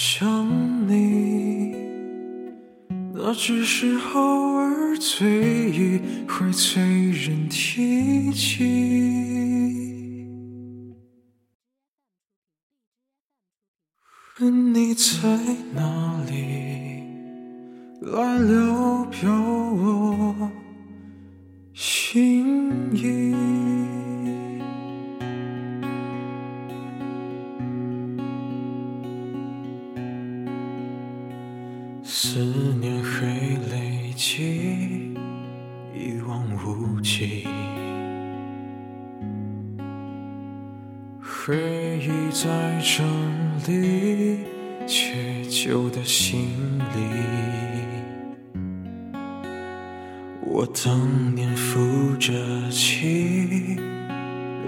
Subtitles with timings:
[0.00, 1.74] 想你，
[3.12, 6.80] 那只是偶尔醉意会催
[7.10, 8.62] 人提起。
[14.38, 15.36] 问你在
[15.74, 17.02] 哪里，
[18.02, 20.48] 来聊表我
[32.20, 32.40] 思
[32.80, 33.28] 念会
[33.70, 35.14] 累积，
[35.94, 37.46] 一望无际。
[41.22, 43.04] 回忆在这
[43.72, 44.40] 里，
[44.84, 46.40] 却旧的行
[46.92, 46.98] 李。
[50.42, 53.78] 我当年负着气，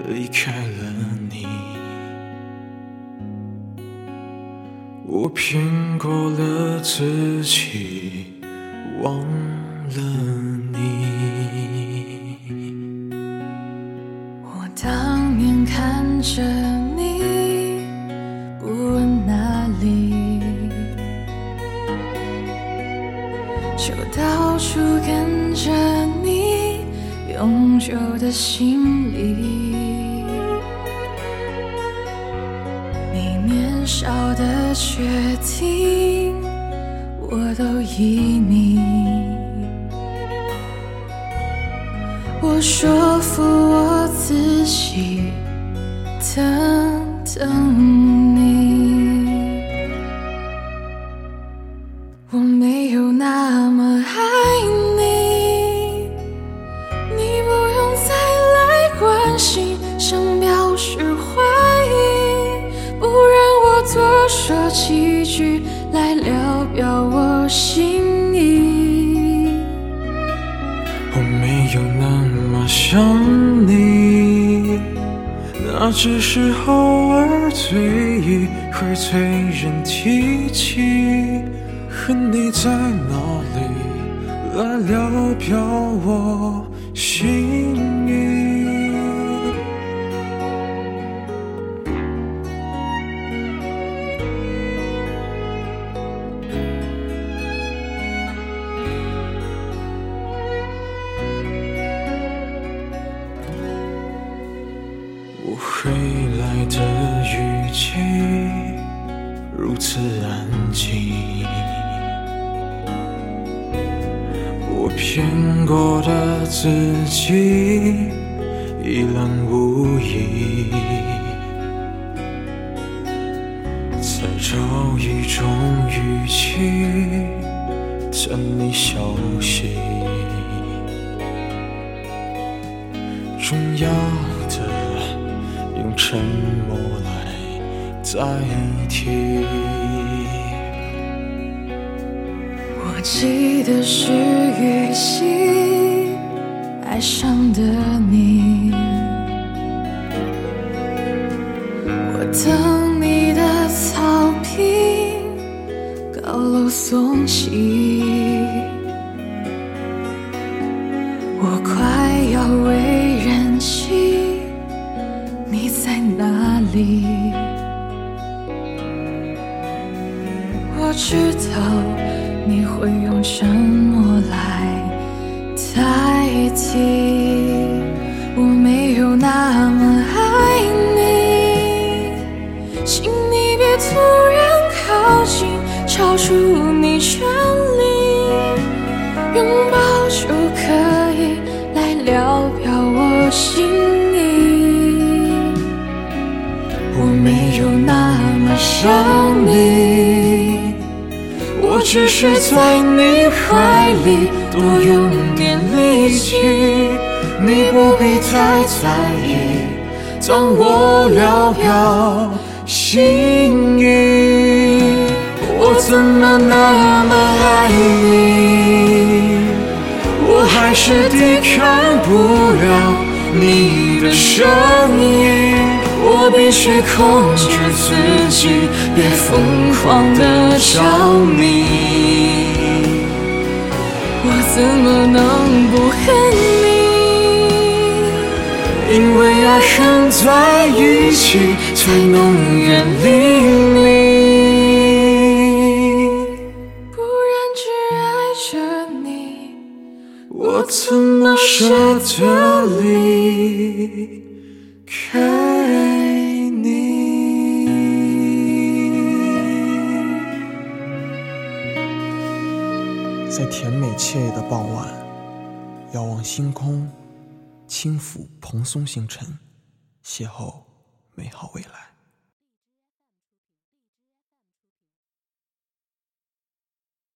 [0.07, 0.93] 离开了
[1.29, 1.70] 你。
[5.13, 5.61] 我骗
[5.99, 8.27] 过了自己，
[9.01, 9.97] 忘了
[10.71, 12.37] 你。
[14.41, 16.41] 我当年看着
[16.95, 17.81] 你，
[18.57, 20.39] 不问哪里，
[23.75, 25.69] 就到处跟着
[26.23, 26.85] 你，
[27.33, 29.51] 永久的心里。
[33.13, 35.03] 你年少的的决
[35.43, 36.33] 定，
[37.19, 38.79] 我都依你。
[42.41, 45.33] 我说服我自己，
[46.33, 47.49] 等等
[64.51, 65.61] 说几句
[65.93, 69.47] 来聊表我心意。
[71.13, 72.03] 我没有那
[72.49, 72.99] 么想
[73.65, 74.77] 你，
[75.65, 80.81] 那只是偶尔醉意会催人提起。
[81.89, 83.15] 恨你在哪
[83.55, 83.57] 里，
[84.57, 85.57] 来聊表
[86.05, 87.73] 我心
[88.05, 88.50] 意。
[105.51, 105.91] 我回
[106.39, 106.79] 来的
[107.27, 107.91] 雨季
[109.57, 111.45] 如此安静，
[114.69, 115.25] 我骗
[115.65, 116.69] 过的自
[117.03, 118.13] 己
[118.81, 120.71] 一览无遗，
[123.99, 124.55] 再找
[124.97, 125.43] 一种
[125.89, 126.71] 语气
[128.29, 129.01] 等你消
[129.41, 129.75] 息。
[133.43, 133.89] 重要
[135.81, 136.19] 用沉
[136.69, 137.09] 默来
[138.03, 138.11] 代
[138.87, 139.43] 替。
[142.77, 144.11] 我记得是
[144.61, 146.15] 雨季，
[146.85, 147.63] 爱上的
[148.11, 148.71] 你。
[152.13, 154.61] 我等你的草坪，
[156.21, 158.43] 高楼耸起。
[170.91, 171.15] 我知
[171.47, 171.55] 道
[172.45, 174.35] 你会用沉默来
[175.73, 175.79] 代
[176.53, 176.77] 替，
[178.35, 180.17] 我没有那么爱
[180.97, 180.99] 你，
[182.83, 183.95] 请你别突
[184.35, 184.37] 然
[184.83, 185.47] 靠近，
[185.87, 186.33] 超出
[186.73, 187.21] 你权
[187.79, 187.81] 利，
[189.37, 189.77] 拥抱
[190.09, 190.27] 就
[190.59, 190.61] 可
[191.15, 191.39] 以
[191.73, 192.99] 来聊表我
[193.31, 193.63] 心
[194.13, 194.17] 意。
[196.99, 198.91] 我没有那么想
[199.47, 199.80] 你，
[201.83, 206.37] 只是在你怀里多用点力气，
[207.39, 208.87] 你不必太在
[209.25, 209.27] 意。
[210.25, 212.31] 当我聊表
[212.65, 213.83] 心意，
[215.57, 219.49] 我怎么那么爱你？
[220.27, 221.59] 我还是抵抗
[222.03, 222.09] 不
[222.61, 222.65] 了
[223.33, 224.47] 你的声
[225.01, 225.57] 音，
[226.03, 226.97] 我必须控
[227.35, 227.85] 制自
[228.29, 228.39] 己，
[228.95, 229.29] 别疯
[229.81, 229.81] 狂
[230.15, 230.81] 的着
[231.23, 231.39] 迷。
[234.23, 235.19] 我怎么能
[235.71, 236.03] 不恨
[236.63, 236.69] 你？
[238.93, 239.69] 因为爱恨
[240.11, 240.21] 在
[240.67, 242.13] 一起，才能
[242.59, 243.07] 远离
[243.75, 243.79] 你。
[246.91, 246.97] 不
[247.29, 247.61] 然只
[247.95, 247.97] 爱
[248.51, 248.51] 着
[249.01, 249.05] 你，
[250.29, 251.49] 我怎么舍
[251.99, 252.83] 得离
[254.85, 254.89] 开
[263.41, 264.87] 在甜美惬意的傍晚，
[265.93, 266.87] 遥望星空，
[267.65, 269.27] 轻抚蓬松星辰，
[270.05, 270.53] 邂逅
[271.15, 271.90] 美好未来。